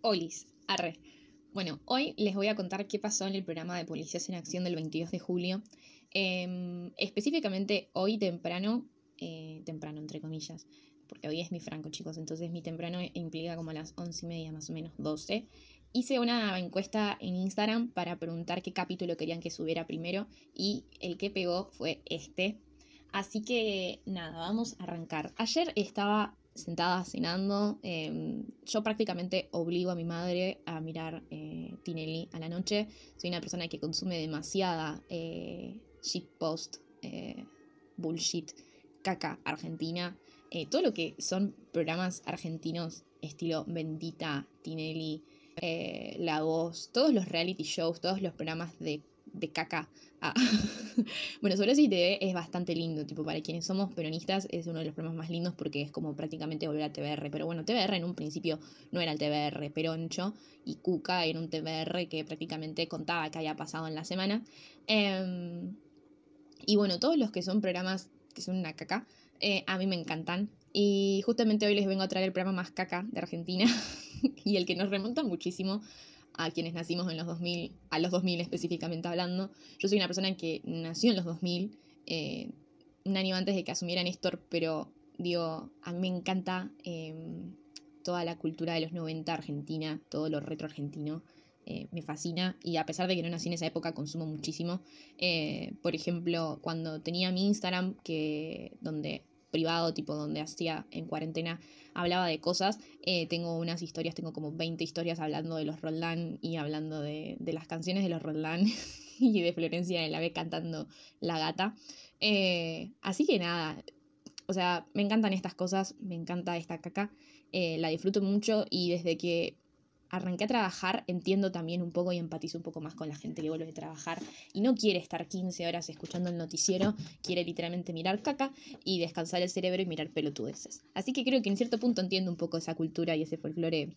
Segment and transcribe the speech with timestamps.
[0.00, 0.94] Olis, arre.
[1.52, 4.62] Bueno, hoy les voy a contar qué pasó en el programa de Policías en Acción
[4.62, 5.62] del 22 de julio.
[6.12, 8.86] Em, específicamente hoy temprano,
[9.18, 10.66] eh, temprano entre comillas,
[11.08, 14.52] porque hoy es mi franco, chicos, entonces mi temprano implica como las once y media,
[14.52, 15.48] más o menos 12.
[15.92, 21.16] Hice una encuesta en Instagram para preguntar qué capítulo querían que subiera primero y el
[21.16, 22.56] que pegó fue este.
[23.10, 25.32] Así que nada, vamos a arrancar.
[25.36, 27.78] Ayer estaba sentada cenando.
[27.82, 32.88] Em, yo prácticamente obligo a mi madre a mirar eh, Tinelli a la noche.
[33.16, 37.44] Soy una persona que consume demasiada eh, shitpost, eh,
[37.96, 38.52] bullshit,
[39.02, 40.16] caca argentina.
[40.50, 45.22] Eh, todo lo que son programas argentinos estilo Bendita, Tinelli,
[46.18, 49.02] La Voz, todos los reality shows, todos los programas de
[49.38, 49.88] de caca.
[50.20, 50.34] Ah.
[51.40, 54.86] bueno, sobre eso TV es bastante lindo, tipo, para quienes somos peronistas es uno de
[54.86, 57.30] los programas más lindos porque es como prácticamente volver a TBR.
[57.30, 58.58] Pero bueno, TBR en un principio
[58.90, 60.34] no era el TBR peroncho
[60.64, 64.42] y Cuca era un TBR que prácticamente contaba qué había pasado en la semana.
[64.86, 65.76] Em,
[66.66, 69.06] y bueno, todos los que son programas que son una caca,
[69.40, 70.50] eh, a mí me encantan.
[70.72, 73.64] Y justamente hoy les vengo a traer el programa más caca de Argentina
[74.44, 75.80] y el que nos remonta muchísimo
[76.38, 79.50] a quienes nacimos en los 2000, a los 2000 específicamente hablando.
[79.78, 82.50] Yo soy una persona que nació en los 2000, eh,
[83.04, 87.54] un año antes de que asumiera Néstor, pero digo, a mí me encanta em,
[88.04, 91.22] toda la cultura de los 90 argentina, todo lo retro argentino.
[91.70, 94.80] Eh, me fascina y a pesar de que no nací en esa época consumo muchísimo.
[95.18, 101.60] Eh, por ejemplo, cuando tenía mi Instagram, que donde privado, tipo donde hacía en cuarentena,
[101.94, 102.78] hablaba de cosas.
[103.02, 107.36] Eh, tengo unas historias, tengo como 20 historias hablando de los Roldán y hablando de,
[107.40, 108.64] las canciones de los Roldán
[109.18, 110.88] y de Florencia de la B cantando
[111.20, 111.74] La Gata.
[112.20, 113.82] Eh, así que nada,
[114.46, 117.10] o sea, me encantan estas cosas, me encanta esta caca,
[117.52, 119.56] eh, la disfruto mucho y desde que
[120.10, 123.42] arranqué a trabajar, entiendo también un poco y empatizo un poco más con la gente
[123.42, 124.20] que vuelve a trabajar
[124.52, 128.52] y no quiere estar 15 horas escuchando el noticiero, quiere literalmente mirar caca
[128.84, 130.82] y descansar el cerebro y mirar pelotudeces.
[130.94, 133.96] Así que creo que en cierto punto entiendo un poco esa cultura y ese folclore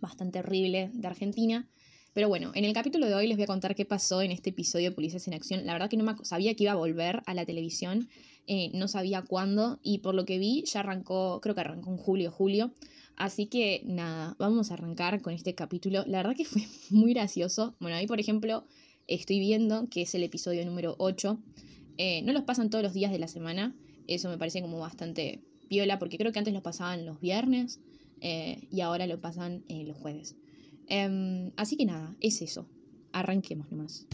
[0.00, 1.68] bastante horrible de Argentina.
[2.14, 4.50] Pero bueno, en el capítulo de hoy les voy a contar qué pasó en este
[4.50, 5.64] episodio de Policías en Acción.
[5.64, 8.08] La verdad que no sabía que iba a volver a la televisión,
[8.46, 11.96] eh, no sabía cuándo y por lo que vi ya arrancó, creo que arrancó en
[11.96, 12.72] julio, julio.
[13.16, 16.04] Así que nada, vamos a arrancar con este capítulo.
[16.06, 17.74] La verdad que fue muy gracioso.
[17.80, 18.64] Bueno, ahí por ejemplo
[19.06, 21.38] estoy viendo que es el episodio número 8.
[21.98, 23.74] Eh, no los pasan todos los días de la semana.
[24.06, 27.80] Eso me parece como bastante piola porque creo que antes los pasaban los viernes
[28.20, 30.36] eh, y ahora lo pasan eh, los jueves.
[30.88, 32.66] Em, así que nada, es eso.
[33.12, 34.06] Arranquemos nomás.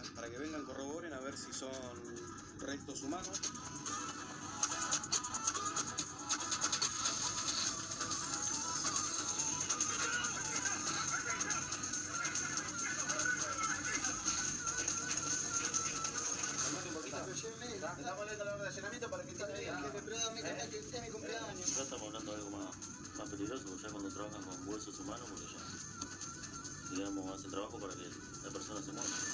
[0.00, 1.70] podcast para que vengan, corroboren a ver si son
[2.60, 3.40] restos humanos.
[17.80, 19.82] Estamos volviendo la hora de allanamiento para que te vean.
[20.70, 21.76] Que es mi cumpleaños.
[21.76, 22.76] Ya estamos hablando de algo más,
[23.16, 28.08] más peligroso, ya cuando trabajan con huesos humanos, porque ya, digamos, hacen trabajo para que
[28.44, 29.29] la persona se muera.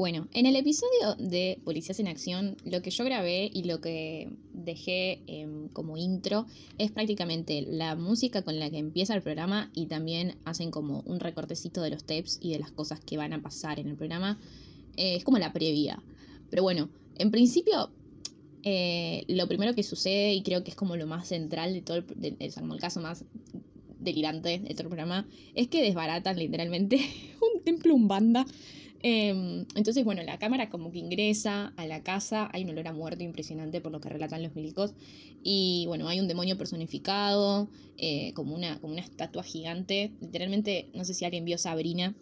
[0.00, 4.30] Bueno, en el episodio de Policías en Acción, lo que yo grabé y lo que
[4.54, 6.46] dejé em, como intro
[6.78, 11.20] es prácticamente la música con la que empieza el programa y también hacen como un
[11.20, 14.38] recortecito de los tapes y de las cosas que van a pasar en el programa.
[14.96, 16.02] Eh, es como la previa.
[16.48, 17.90] Pero bueno, en principio,
[18.62, 21.98] eh, lo primero que sucede y creo que es como lo más central de todo
[21.98, 23.26] el, el caso más
[23.98, 26.96] delirante de todo el programa, es que desbaratan literalmente
[27.54, 28.44] un templo umbanda.
[28.44, 28.54] banda
[29.02, 32.92] Em, entonces, bueno, la cámara como que ingresa a la casa, hay un olor a
[32.92, 34.92] muerto impresionante por lo que relatan los milicos,
[35.42, 41.04] y bueno, hay un demonio personificado, eh, como, una, como una estatua gigante, literalmente, no
[41.04, 42.14] sé si alguien vio Sabrina,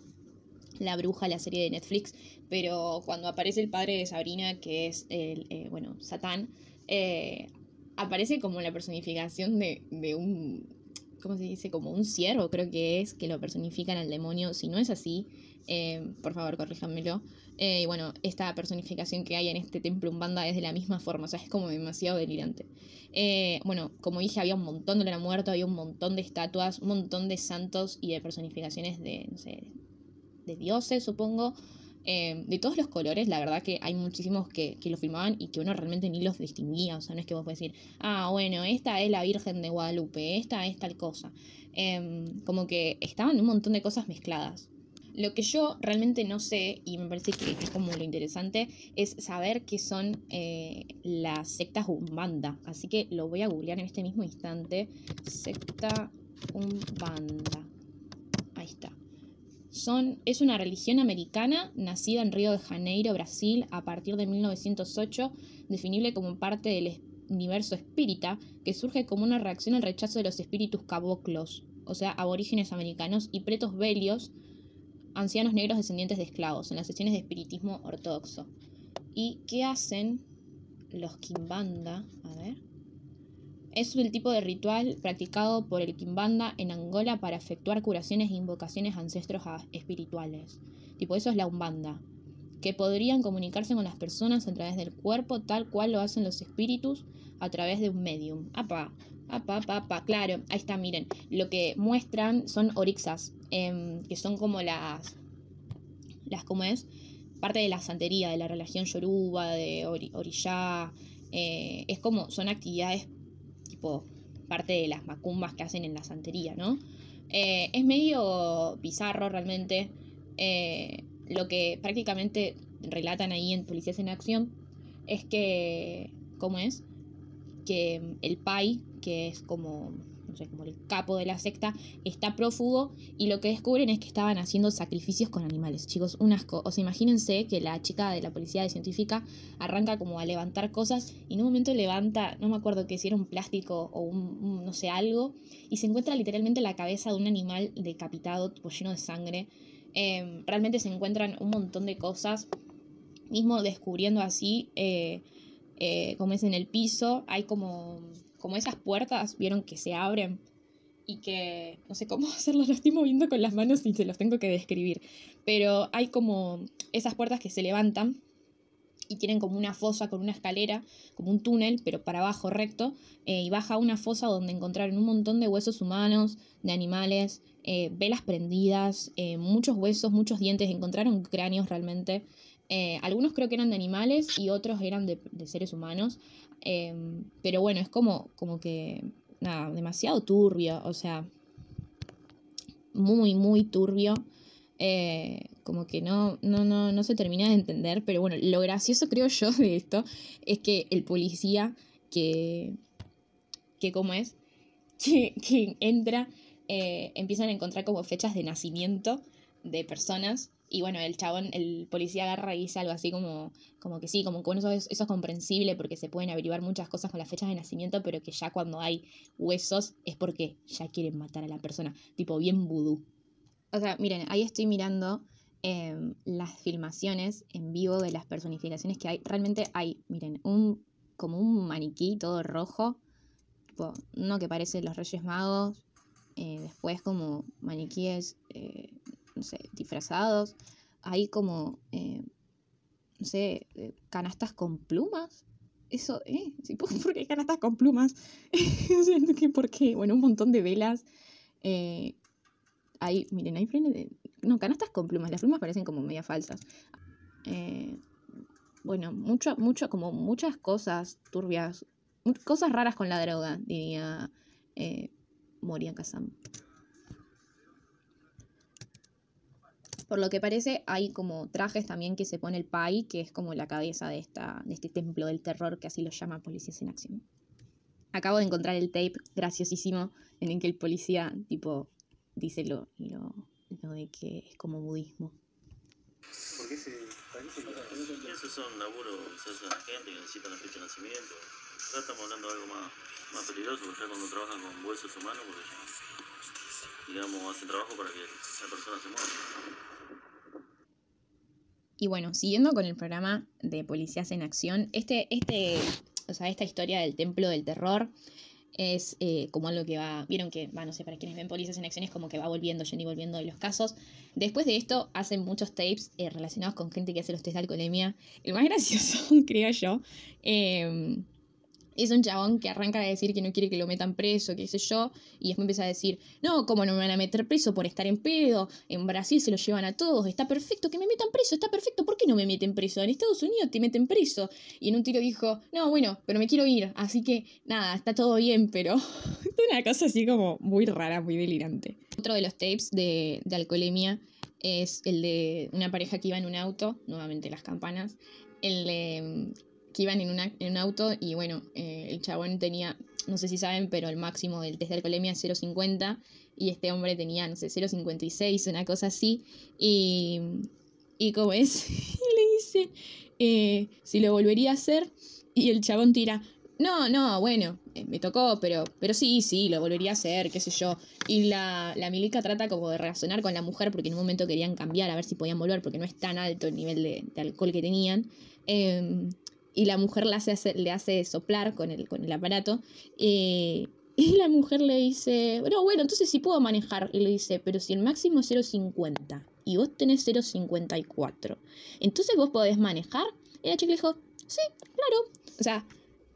[0.79, 2.15] la bruja, la serie de Netflix,
[2.49, 6.49] pero cuando aparece el padre de Sabrina, que es el, eh, bueno, Satán,
[6.87, 7.49] eh,
[7.97, 10.78] aparece como la personificación de, de un
[11.23, 11.71] ¿cómo se dice?
[11.71, 14.55] Como un ciervo, creo que es, que lo personifican al demonio.
[14.55, 15.27] Si no es así,
[15.67, 17.23] eh, por favor, corríjanmelo.
[17.59, 21.01] Eh, y bueno, esta personificación que hay en este templo Umbanda es de la misma
[21.01, 22.67] forma, o sea, es como demasiado delirante.
[23.13, 26.79] Eh, bueno, como dije, había un montón de la muerto, había un montón de estatuas,
[26.79, 29.65] un montón de santos y de personificaciones de, no sé,
[30.47, 31.55] de dioses, supongo.
[32.09, 35.61] De todos los colores, la verdad que hay muchísimos que, que, lo filmaban y que
[35.61, 36.97] uno realmente ni los distinguía.
[36.97, 39.69] O sea, no es que vos puedes decir, ah, bueno, esta es la Virgen de
[39.69, 41.31] Guadalupe, esta es tal cosa.
[41.75, 44.69] Em, como que estaban un montón de cosas mezcladas.
[45.15, 49.17] Lo que yo realmente no sé, y me parece que es como lo interesante, es
[49.19, 52.59] saber qué son eh, las sectas Umbanda.
[52.65, 54.89] Así que lo voy a googlear en este mismo instante.
[55.27, 56.11] Secta
[56.55, 57.68] Umbanda.
[59.71, 65.33] Son, es una religión americana nacida en Río de Janeiro, Brasil, a partir de 1908,
[65.69, 70.41] definible como parte del universo espírita, que surge como una reacción al rechazo de los
[70.41, 74.33] espíritus caboclos, o sea, aborígenes americanos, y pretos belios,
[75.15, 78.47] ancianos negros descendientes de esclavos en las sesiones de espiritismo ortodoxo.
[79.15, 80.25] ¿Y qué hacen
[80.91, 82.07] los Kimbanda?
[82.23, 82.68] A ver.
[83.79, 88.35] Es el tipo de ritual practicado por el Kimbanda en Angola para efectuar curaciones e
[88.35, 90.59] invocaciones a ancestros espirituales.
[90.97, 92.03] Tipo, eso es la Umbanda.
[92.61, 96.43] Que podrían comunicarse con las personas a través del cuerpo, tal cual lo hacen los
[96.43, 97.05] espíritus
[97.39, 98.49] a través de un medium.
[98.53, 98.93] Apa,
[99.29, 100.05] apa, apa, apa.
[100.05, 101.07] Claro, ahí está, miren.
[101.31, 105.15] Lo que muestran son orixas, Em, que son como las,
[106.27, 106.89] las, ¿cómo es?
[107.39, 110.93] Parte de la santería, de la religión yoruba, de orillá,
[111.31, 113.09] eh, es como, son actividades
[114.49, 116.79] parte de las macumbas que hacen en la santería, ¿no?
[117.31, 119.91] Eh, es medio bizarro realmente
[120.39, 124.51] eh, lo que prácticamente relatan ahí en Policías en Acción
[125.07, 126.85] es que, ¿cómo es?
[127.67, 129.93] Que el PAI, que es como
[130.39, 131.75] sé, como el capo de la secta,
[132.05, 135.87] está prófugo y lo que descubren es que estaban haciendo sacrificios con animales.
[135.87, 136.63] Chicos, un asco.
[136.65, 139.25] O sea, imagínense que la chica de la policía científica
[139.59, 143.09] arranca como a levantar cosas y en un momento levanta, no me acuerdo que si
[143.09, 145.35] era un plástico o un, no sé, algo,
[145.71, 149.49] y se encuentra literalmente la cabeza de un animal decapitado, tipo lleno de sangre.
[149.95, 152.49] Em, realmente se encuentran un montón de cosas,
[153.31, 155.23] mismo descubriendo así, eh,
[155.77, 158.01] eh, como es en el piso, hay como
[158.39, 160.41] como esas puertas, vieron que se abren
[161.07, 164.19] y que no sé cómo hacerlo, lo estoy moviendo con las manos y se los
[164.19, 165.01] tengo que describir,
[165.45, 166.61] pero hay como
[166.93, 168.21] esas puertas que se levantan
[169.09, 172.95] y tienen como una fosa con una escalera, como un túnel, pero para abajo recto,
[173.25, 177.91] eh, y baja una fosa donde encontraron un montón de huesos humanos, de animales, eh,
[177.93, 182.27] velas prendidas, eh, muchos huesos, muchos dientes, encontraron cráneos realmente.
[183.03, 186.19] Algunos creo que eran de animales y otros eran de, de seres humanos.
[186.61, 189.05] Em, pero bueno, es como, como que,
[189.41, 191.27] nada, demasiado turbio, o sea,
[192.93, 194.15] muy, muy turbio.
[194.79, 199.09] Eh, como que no, no, no, no se termina de entender, pero bueno, lo gracioso
[199.09, 200.05] creo yo de esto
[200.47, 201.75] es que el policía
[202.11, 202.75] que,
[203.81, 204.37] que como es,
[205.05, 206.29] que, que entra,
[206.69, 209.21] eh, empiezan a encontrar como fechas de nacimiento
[209.65, 214.01] de personas y bueno, el chabón, el policía agarra y dice algo así como, como
[214.01, 217.11] que sí, como que eso es, eso es comprensible porque se pueden averiguar muchas cosas
[217.11, 219.05] con las fechas de nacimiento, pero que ya cuando hay
[219.39, 223.05] huesos es porque ya quieren matar a la persona, tipo bien vudú.
[223.73, 225.23] O sea, miren, ahí estoy mirando
[225.63, 229.21] em, las filmaciones en vivo de las personificaciones que hay.
[229.25, 230.85] Realmente hay, miren, un
[231.17, 232.97] como un maniquí todo rojo,
[233.67, 235.83] tipo, uno que parece los Reyes Magos,
[236.37, 238.91] eh, después como maniquíes eh,
[239.39, 240.57] no sé, disfrazados.
[241.03, 242.23] Hay como, eh,
[243.19, 245.45] no sé, eh, canastas con plumas.
[245.91, 246.53] Eso, ¿eh?
[246.79, 248.15] ¿Por qué canastas con plumas?
[249.55, 249.95] por qué.
[249.95, 251.05] Bueno, un montón de velas.
[251.63, 252.15] Eh,
[253.01, 254.11] hay, miren, hay frenes de...
[254.43, 255.31] No, canastas con plumas.
[255.31, 256.61] Las plumas parecen como media falsas.
[258.83, 261.87] bueno, mucho, mucho, como muchas cosas turbias.
[262.45, 264.31] Cosas raras con la droga, diría
[265.63, 266.31] Moria Kazam.
[270.09, 273.31] Por lo que parece, hay como trajes también que se pone el Pai, que es
[273.31, 276.81] como la cabeza de, esta, de este templo del terror, que así lo llama Policías
[276.81, 277.23] en Acción.
[278.13, 281.91] Acabo de encontrar el tape graciosísimo en el que el policía, tipo,
[282.35, 283.35] dice lo, lo,
[283.69, 285.31] de que es como budismo.
[286.57, 286.99] ¿Por qué se
[287.31, 290.87] parece que Esos son laburos que se hacen la gente que necesitan la fecha de
[290.87, 291.35] nacimiento.
[291.91, 292.93] Acá estamos hablando de algo más,
[293.35, 298.09] más peligroso, porque ya cuando trabajan con huesos humanos, porque ya, digamos, hacen trabajo para
[298.09, 299.98] que la persona se muera.
[301.99, 305.79] Y bueno, siguiendo con el programa de Policías en Acción, este, este,
[306.29, 308.09] o sea, esta historia del Templo del Terror
[308.75, 311.77] es eh, como algo que va, vieron que, va, no sé, para quienes ven policías
[311.79, 313.97] en acciones, como que va volviendo, yendo y volviendo de los casos.
[314.37, 317.61] Después de esto, hacen muchos tapes eh, relacionados con gente que hace los test de
[317.61, 318.15] alcoholemia.
[318.45, 320.01] El más gracioso, creo yo,
[320.45, 321.19] eh,
[321.99, 324.67] es un chabón que arranca a decir que no quiere que lo metan preso, qué
[324.67, 327.75] sé yo, y después empieza a decir, no, ¿cómo no me van a meter preso
[327.75, 328.69] por estar en pedo?
[328.89, 332.05] En Brasil se lo llevan a todos, está perfecto que me metan preso, está perfecto,
[332.05, 333.03] ¿por qué no me meten preso?
[333.03, 334.49] En Estados Unidos te meten preso.
[334.79, 338.15] Y en un tiro dijo, no, bueno, pero me quiero ir, así que nada, está
[338.15, 338.95] todo bien, pero
[339.71, 341.97] una cosa así como muy rara, muy delirante.
[342.17, 344.21] Otro de los tapes de, de alcoholemia
[344.61, 348.17] es el de una pareja que iba en un auto, nuevamente las campanas,
[348.63, 349.53] el de
[349.93, 353.49] que iban en, una, en un auto y bueno, eh, el chabón tenía, no sé
[353.49, 356.19] si saben, pero el máximo del test de alcoholemia es 0,50
[356.57, 359.43] y este hombre tenía, no sé, 0,56, una cosa así.
[359.79, 360.41] Y,
[361.19, 362.91] y como es, le dice,
[363.39, 365.09] eh, si lo volvería a hacer
[365.55, 366.43] y el chabón tira,
[366.79, 370.61] no, no, bueno, eh, me tocó, pero, pero sí, sí, lo volvería a hacer, qué
[370.61, 370.97] sé yo.
[371.27, 374.47] Y la, la milica trata como de razonar con la mujer porque en un momento
[374.47, 377.25] querían cambiar a ver si podían volver porque no es tan alto el nivel de,
[377.37, 378.31] alcohol que tenían.
[378.69, 379.29] Eh,
[379.79, 382.81] y la mujer le hace, soplar con el, con el aparato.
[383.17, 387.11] Eh, y la mujer le dice, bueno, bueno, entonces sí puedo manejar.
[387.13, 391.59] Y le dice, pero si el máximo es 0,50 y vos tenés 0,54,
[392.01, 393.25] entonces vos podés manejar.
[393.63, 394.17] Y la chica le dijo,
[394.49, 395.31] sí, claro.
[395.61, 395.87] O sea,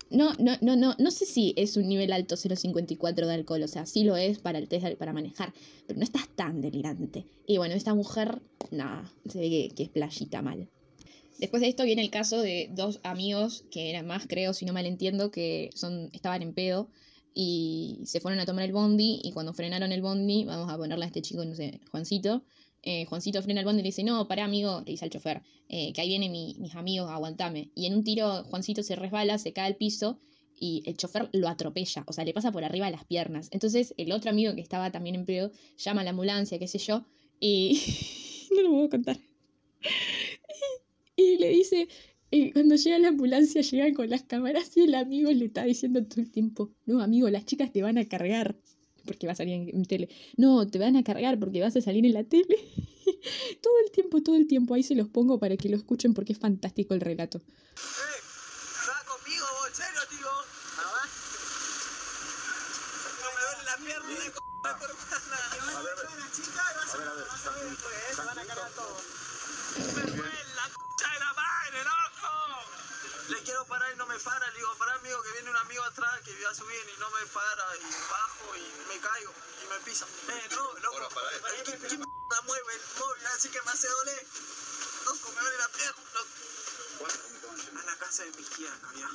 [0.09, 3.69] no, no, no, no, no sé si es un nivel alto 0,54 de alcohol, o
[3.69, 5.53] sea, sí lo es para el test para manejar,
[5.89, 7.27] pero no estás tan delirante.
[7.49, 10.69] Y bueno, esta mujer, nada, se ve que, que es playita mal.
[11.39, 14.73] Después de esto viene el caso de dos amigos, que eran más, creo, si no
[14.73, 16.91] mal entiendo, que son, estaban en pedo
[17.35, 21.05] y se fueron a tomar el bondi y cuando frenaron el bondi, vamos a ponerle
[21.05, 22.45] a este chico, no sé, Juancito,
[22.83, 25.93] eh, Juancito frena el bondi y dice, no, pará amigo, le dice al chofer, eh,
[25.93, 27.71] que ahí vienen mis amigos, aguantame.
[27.75, 30.19] Y en un tiro Juancito se resbala, se cae al piso
[30.59, 33.49] y el chofer lo atropella, o sea, le pasa por arriba las piernas.
[33.53, 36.79] Entonces el otro amigo que estaba también en pedo llama a la ambulancia, qué sé
[36.79, 37.05] yo,
[37.41, 37.81] y
[38.57, 39.19] no lo puedo contar.
[41.39, 41.89] Le dice,
[42.31, 46.05] y cuando llega la ambulancia llegan con las cámaras y el amigo le está diciendo
[46.05, 48.57] todo el tiempo, no amigo, las chicas te van a cargar
[49.05, 50.09] porque va a salir en, tele.
[50.37, 52.57] No, te van a cargar porque vas a salir en la tele.
[53.63, 54.75] todo el tiempo, todo el tiempo.
[54.75, 57.43] Ahí se los pongo para que lo escuchen porque es fantástico el relato.
[74.13, 76.87] Me para, le digo, para amigo, que viene un amigo atrás que va a subir
[76.95, 79.33] y no me para, y bajo y me caigo
[79.65, 80.07] y me pisa.
[80.29, 81.11] Eh, no, loco,
[81.65, 82.05] ¿qué, qué m***
[82.45, 84.27] mueve el móvil así que me hace doler?
[85.07, 86.29] Loco, me duele la pierna, loco.
[87.81, 89.09] A la casa de mi tía, cabía.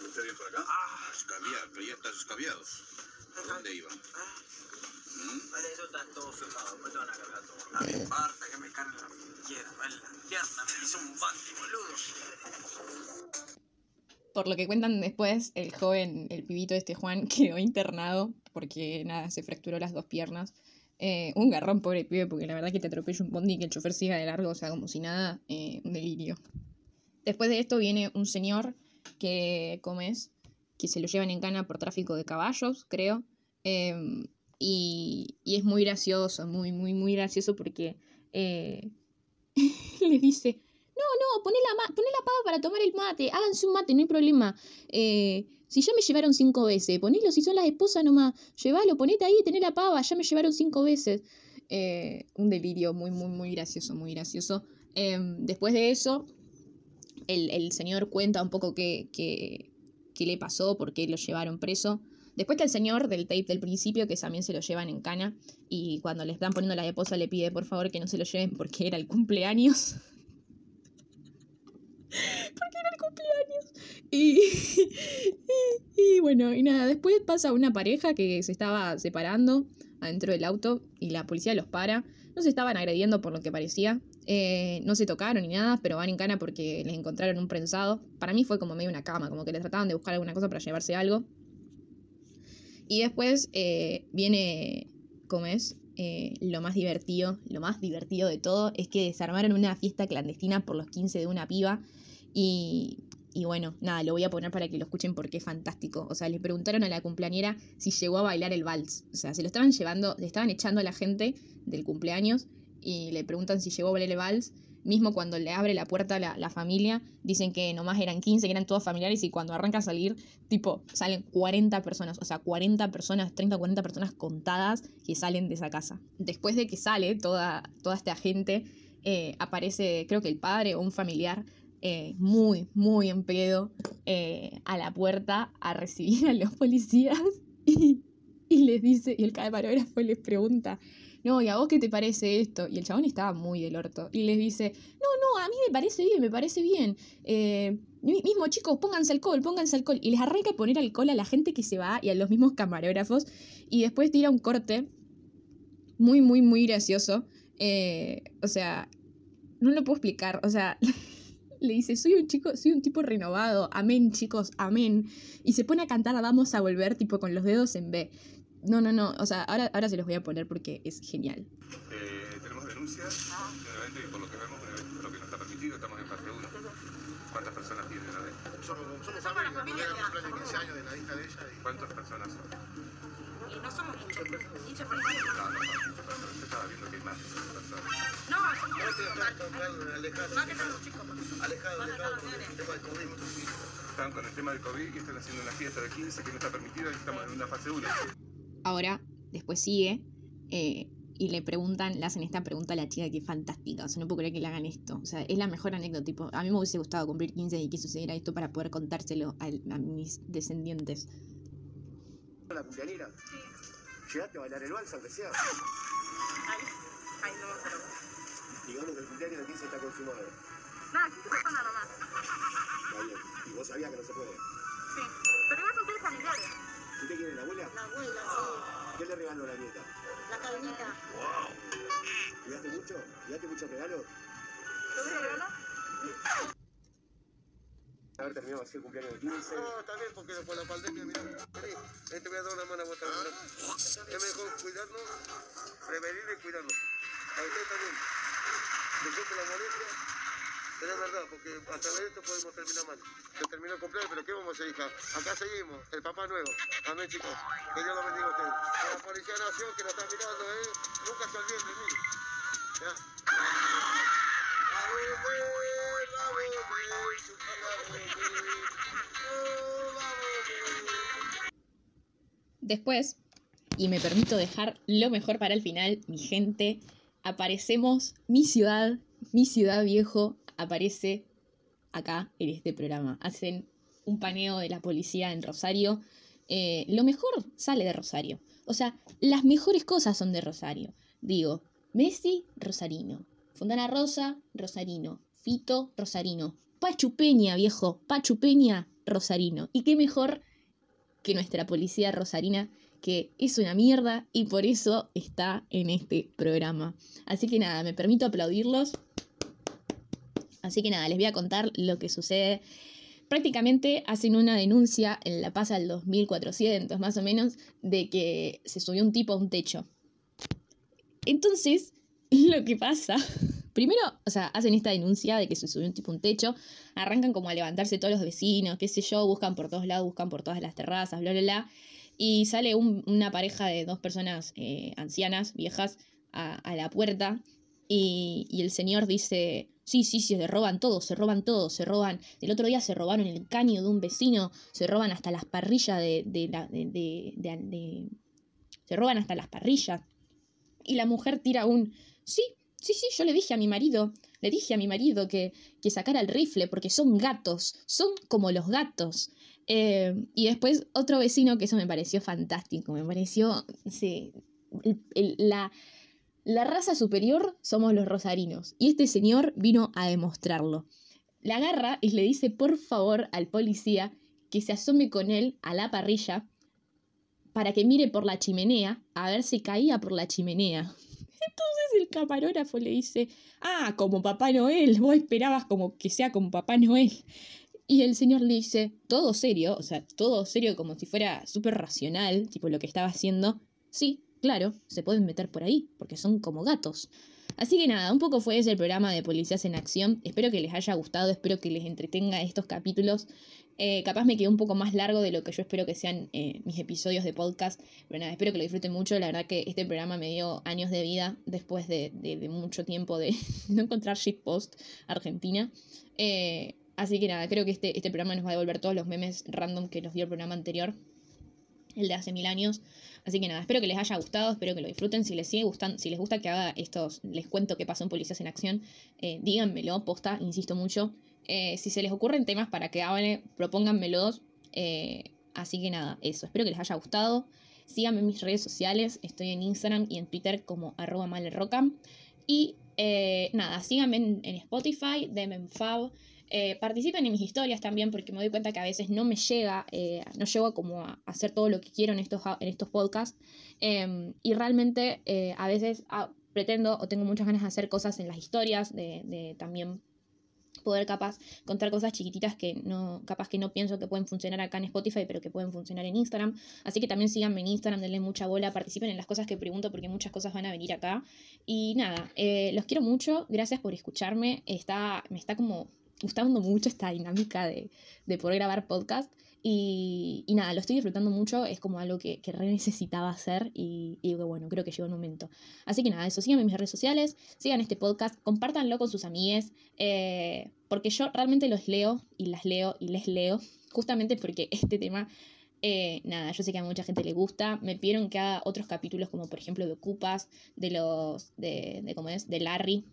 [0.00, 0.64] ¿Usted viene por acá?
[0.66, 1.10] Ah.
[1.14, 2.82] Escabiar, pero ya estás escabiados.
[3.36, 3.92] ¿A dónde iba?
[3.92, 3.98] ¿Eh?
[14.32, 19.30] Por lo que cuentan después, el joven, el pibito este Juan, quedó internado porque nada,
[19.30, 20.54] se fracturó las dos piernas.
[20.98, 23.64] Eh, un garrón, pobre pibe, porque la verdad que te atropella un bondi y que
[23.64, 26.36] el chofer siga de largo, o sea, como si nada, eh, un delirio.
[27.24, 28.74] Después de esto viene un señor
[29.18, 30.00] que, ¿cómo?
[30.78, 33.22] Que se lo llevan en cana por tráfico de caballos, creo.
[33.64, 34.24] Eh,
[34.58, 37.96] y, y, es muy gracioso, muy, muy, muy gracioso porque
[38.32, 38.90] eh,
[40.00, 40.60] le dice,
[40.96, 44.06] no, no, poné la, la pava para tomar el mate, háganse un mate, no hay
[44.06, 44.56] problema.
[44.88, 49.24] Eh, si ya me llevaron cinco veces, ponelo si son las esposas nomás, llévalo, ponete
[49.24, 51.22] ahí tené la pava, ya me llevaron cinco veces.
[51.68, 54.64] Eh, un delirio muy, muy, muy gracioso, muy gracioso.
[54.94, 56.26] Em, después de eso,
[57.26, 59.72] el, el, señor cuenta un poco qué, qué,
[60.14, 62.00] qué le pasó, por qué lo llevaron preso.
[62.36, 65.34] Después está el señor del tape del principio, que también se lo llevan en cana.
[65.68, 68.24] Y cuando le están poniendo la esposa le pide por favor que no se lo
[68.24, 69.96] lleven porque era el cumpleaños.
[72.08, 73.64] porque era el cumpleaños.
[74.10, 74.40] Y,
[75.96, 79.66] y, bueno, y nada, después pasa una pareja que se estaba separando
[80.00, 82.04] adentro del auto y la policía los para.
[82.36, 84.00] No se estaban agrediendo por lo que parecía.
[84.26, 88.00] Eh, no se tocaron ni nada, pero van en cana porque les encontraron un prensado.
[88.20, 90.48] Para mí fue como medio una cama, como que les trataban de buscar alguna cosa
[90.48, 91.24] para llevarse algo.
[92.88, 94.88] Y después eh, viene,
[95.26, 95.76] ¿cómo es?
[95.96, 100.64] Eh, lo más divertido, lo más divertido de todo es que desarmaron una fiesta clandestina
[100.64, 101.80] por los 15 de una piba
[102.32, 102.98] y,
[103.32, 106.06] y bueno, nada, lo voy a poner para que lo escuchen porque es fantástico.
[106.10, 109.04] O sea, le preguntaron a la cumpleañera si llegó a bailar el vals.
[109.12, 111.34] O sea, se lo estaban llevando, le estaban echando a la gente
[111.66, 112.46] del cumpleaños
[112.80, 114.52] y le preguntan si llegó a bailar el vals
[114.84, 118.46] mismo cuando le abre la puerta a la, la familia, dicen que nomás eran 15,
[118.46, 120.16] que eran todos familiares, y cuando arranca a salir,
[120.48, 125.48] tipo, salen 40 personas, o sea, 40 personas, 30 o 40 personas contadas que salen
[125.48, 126.00] de esa casa.
[126.18, 128.64] Después de que sale toda, toda esta gente,
[129.02, 131.44] eh, aparece, creo que el padre o un familiar
[131.82, 133.70] eh, muy, muy en pedo
[134.06, 137.18] eh, a la puerta a recibir a los policías
[137.66, 138.00] y,
[138.48, 140.78] y les dice, y el camarógrafo les pregunta,
[141.24, 142.68] no, ¿y a vos qué te parece esto?
[142.68, 145.72] Y el chabón estaba muy del orto y les dice, no, no, a mí me
[145.72, 146.96] parece bien, me parece bien.
[147.24, 149.98] Eh, mismo chicos, pónganse alcohol, pónganse alcohol.
[150.02, 152.28] Y les arranca a poner alcohol a la gente que se va y a los
[152.28, 153.26] mismos camarógrafos.
[153.70, 154.86] Y después tira un corte
[155.96, 157.24] muy, muy, muy gracioso.
[158.42, 158.88] o sea,
[159.60, 160.78] no lo puedo explicar, o sea,
[161.60, 165.06] le dice, soy un chico, soy un tipo renovado, amén chicos, amén.
[165.42, 168.10] Y se pone a cantar Vamos a volver, tipo con los dedos en B.
[168.64, 171.44] No, no, no, o sea, ahora, ahora se los voy a poner porque es genial.
[171.90, 173.30] Eh, tenemos denuncias,
[173.62, 176.48] generalmente por lo que vemos, eh, lo que no está permitido, estamos en fase 1.
[177.32, 178.62] ¿Cuántas personas tienen adentro?
[178.64, 181.40] Somos, somos familia, la familia de de 15 años de la hija de ella.
[181.44, 181.62] Y...
[181.62, 182.46] ¿Cuántas personas son?
[183.52, 187.18] Y no somos muchos, 15 No, no, no, pero usted estaba viendo que hay más
[187.20, 187.84] personas.
[188.30, 190.34] No, somos No, sí, acá, acá, alejado.
[190.34, 191.02] más que los chicos.
[191.42, 193.74] Alejado, que alejado, el tema del COVID, muchos chiquitos.
[193.90, 196.38] Están con el tema del COVID y están haciendo una fiesta de 15 que no
[196.38, 197.88] está permitida y estamos en una fase 1.
[198.64, 200.02] Ahora, después sigue
[200.50, 203.84] eh, y le preguntan, le hacen esta pregunta a la chica que es fantástica.
[203.84, 204.98] O sea, no puedo creer que le hagan esto.
[205.02, 206.04] O sea, es la mejor anécdota.
[206.04, 209.36] Tipo, a mí me hubiese gustado cumplir 15 y que sucediera esto para poder contárselo
[209.38, 211.06] a, a mis descendientes.
[212.48, 213.08] ¿La cumpleañera?
[213.16, 213.36] Sí.
[214.14, 215.28] ¿Llegaste a bailar el vals, aunque sea?
[215.28, 216.58] Ay,
[217.22, 217.76] ay, no, pero.
[218.66, 220.18] Digamos que el cumpleaños de 15 está consumado.
[220.92, 221.88] Nada, 15 personas nomás.
[221.90, 223.18] Está bien.
[223.44, 224.30] Y vos sabías que no se puede.
[224.30, 225.02] Sí.
[225.48, 226.73] Pero igual son todos familiares.
[227.04, 227.68] ¿Usted quiere la abuela?
[227.74, 228.96] La abuela, sí.
[228.96, 229.80] ¿Qué le regaló a la nieta?
[230.30, 230.86] La cadenita.
[232.46, 232.94] ¿Llegaste mucho?
[233.26, 234.00] ¿Llegaste muchos regalos?
[234.00, 235.44] ¿Te gusta el regalo?
[238.16, 239.54] Haber terminado así el cumpleaños de 15.
[239.54, 241.44] No, está bien, porque por la pandemia, mira, vení,
[242.10, 243.34] ahí te voy a dar una mano a vos también.
[244.08, 245.02] Es mejor cuidarnos,
[245.86, 246.72] prevenir y cuidarnos.
[246.72, 247.94] A usted también.
[249.04, 249.88] Disculpe la molestia,
[250.80, 252.98] pero es verdad, porque hasta de esto podemos terminar mal.
[253.38, 254.86] Se terminó el cumpleaños, pero ¿qué vamos a hacer, hija?
[255.18, 256.50] Acá seguimos, el papá nuevo.
[256.86, 257.34] Amén, chicos.
[257.74, 258.52] Que Dios lo bendiga a ustedes.
[258.52, 260.68] A la Policía Nación que nos está mirando, ¿eh?
[261.06, 261.88] Nunca se olviden de mí.
[262.80, 262.88] ¿Ya?
[262.88, 264.04] A a a.
[272.60, 273.16] Después,
[273.76, 276.80] y me permito dejar lo mejor para el final, mi gente,
[277.22, 278.98] aparecemos, mi ciudad,
[279.32, 281.24] mi ciudad viejo, aparece
[281.92, 283.18] acá en este programa.
[283.20, 283.68] Hacen
[284.04, 286.00] un paneo de la policía en Rosario.
[286.48, 288.40] Eh, lo mejor sale de Rosario.
[288.66, 290.94] O sea, las mejores cosas son de Rosario.
[291.20, 291.62] Digo,
[291.92, 293.24] Messi, Rosarino.
[293.54, 295.20] Fontana Rosa, Rosarino.
[295.34, 296.56] Fito, Rosarino.
[296.80, 298.00] Pachu Peña, viejo.
[298.06, 299.70] Pachu Peña, Rosarino.
[299.72, 300.42] Y qué mejor
[301.24, 306.94] que nuestra policía rosarina, que es una mierda y por eso está en este programa.
[307.26, 308.92] Así que nada, me permito aplaudirlos.
[310.64, 312.62] Así que nada, les voy a contar lo que sucede.
[313.28, 318.80] Prácticamente hacen una denuncia en La Paz al 2400, más o menos, de que se
[318.80, 319.86] subió un tipo a un techo.
[321.26, 321.92] Entonces,
[322.30, 323.16] lo que pasa,
[323.74, 326.54] primero, o sea, hacen esta denuncia de que se subió un tipo a un techo,
[326.94, 330.30] arrancan como a levantarse todos los vecinos, qué sé yo, buscan por todos lados, buscan
[330.30, 331.70] por todas las terrazas, bla, bla, bla,
[332.16, 335.98] y sale un- una pareja de dos personas eh, ancianas, viejas,
[336.32, 337.40] a, la puerta,
[337.86, 342.20] y el señor dice, sí, sí, sí, se roban todo, se roban todo, se roban,
[342.40, 345.98] el otro día se robaron el caño de un vecino, se roban hasta las parrillas
[345.98, 348.08] de, de de- de-
[348.86, 350.00] se roban hasta las parrillas.
[350.84, 351.92] Y la mujer tira un,
[352.24, 352.42] sí,
[352.80, 355.90] sí, sí, yo le dije a mi marido, le dije a mi marido que, que
[355.90, 359.30] sacara el rifle porque son gatos, son como los gatos.
[359.66, 364.32] Eh, y después otro vecino que eso me pareció fantástico, me pareció, sí,
[364.82, 365.72] el- el- la,
[366.44, 368.76] la raza superior somos los rosarinos.
[368.78, 370.86] Y este señor vino a demostrarlo.
[371.40, 374.16] Le agarra y le dice por favor al policía
[374.50, 376.46] que se asome con él a la parrilla
[377.52, 380.80] para que mire por la chimenea a ver si caía por la chimenea.
[381.20, 383.28] Entonces el camarógrafo le dice,
[383.60, 387.24] ah, como Papá Noel, vos esperabas como que sea como Papá Noel.
[387.86, 391.74] Y el señor le dice, todo serio, o sea, todo serio como si fuera súper
[391.74, 393.60] racional, tipo lo que estaba haciendo.
[393.90, 397.08] Sí, claro, se pueden meter por ahí, porque son como gatos.
[397.56, 400.20] Así que nada, un poco fue ese el programa de Policías en Acción.
[400.22, 403.26] Espero que les haya gustado, espero que les entretenga estos capítulos.
[403.78, 406.28] Eh, capaz me quedó un poco más largo de lo que yo espero que sean
[406.34, 407.80] eh, mis episodios de podcast.
[408.06, 409.18] Pero nada, espero que lo disfruten mucho.
[409.18, 412.12] La verdad que este programa me dio años de vida después de,
[412.50, 413.34] mucho tiempo de
[413.70, 415.72] no encontrar shitpost Argentina.
[416.18, 419.06] Eh, así que nada, creo que este, este programa nos va a devolver todos los
[419.06, 420.92] memes random que nos dio el programa anterior.
[421.96, 422.80] El de hace mil años.
[423.24, 425.24] Así que nada, espero que les haya gustado, espero que lo disfruten.
[425.24, 428.10] Si les sigue gustando, si les gusta que haga estos, les cuento qué pasó en
[428.10, 428.82] Policías en Acción,
[429.18, 431.14] eh, díganmelo, posta, insisto mucho.
[431.46, 434.42] Eh, si se les ocurren temas para que hable, propónganmelos.
[434.72, 436.46] Eh, así que nada, eso.
[436.46, 437.46] Espero que les haya gustado.
[437.86, 439.20] Síganme en mis redes sociales.
[439.22, 441.88] Estoy en Instagram y en Twitter como arroba malerroca.
[442.46, 442.74] Y
[443.52, 445.68] nada, síganme en, Spotify, denme.
[446.50, 449.36] Eh, participen en mis historias también porque me doy cuenta que a veces no me
[449.36, 452.68] llega, eh, no llego a como a hacer todo lo que quiero en estos, en
[452.68, 453.38] estos podcasts.
[453.80, 458.20] Eh, y realmente eh, a veces ah, pretendo o tengo muchas ganas de hacer cosas
[458.20, 460.00] en las historias, de, de también
[460.82, 464.76] poder capaz contar cosas chiquititas que no, capaz que no pienso que pueden funcionar acá
[464.78, 466.54] en Spotify, pero que pueden funcionar en Instagram.
[466.84, 469.90] Así que también síganme en Instagram, denle mucha bola, participen en las cosas que pregunto
[469.90, 471.24] porque muchas cosas van a venir acá.
[471.64, 472.30] Y nada,
[472.72, 474.62] los quiero mucho, gracias por escucharme.
[474.66, 475.88] Está, me está como
[476.22, 477.90] gustando mucho esta dinámica de,
[478.26, 479.30] de poder grabar podcast.
[479.66, 483.70] Y, y nada, lo estoy disfrutando mucho, es como algo que, que re necesitaba hacer
[483.72, 485.48] y, y bueno, creo que llegó el momento.
[485.86, 489.24] Así que nada, eso, síganme en mis redes sociales, sigan este podcast, compártanlo con sus
[489.24, 493.58] amigues, eh, porque yo realmente los leo y las leo y les leo,
[493.90, 495.28] justamente porque este tema,
[495.80, 498.86] eh, nada, yo sé que a mucha gente le gusta, me pidieron que haga otros
[498.86, 500.46] capítulos como por ejemplo de Ocupas,
[500.76, 503.06] de los, de, de cómo es, de Larry,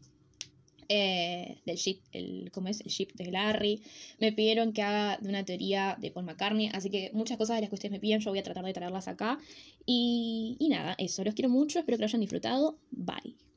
[0.90, 2.82] eh, del ship, el, ¿cómo es?
[2.82, 3.82] El ship de Larry.
[4.20, 6.70] Me pidieron que haga de una teoría de Paul McCartney.
[6.74, 8.74] Así que muchas cosas de las que ustedes me piden, yo voy a tratar de
[8.74, 9.40] traerlas acá.
[9.86, 11.24] Y, y nada, eso.
[11.24, 12.78] Los quiero mucho, espero que lo hayan disfrutado.
[12.92, 13.51] Bye.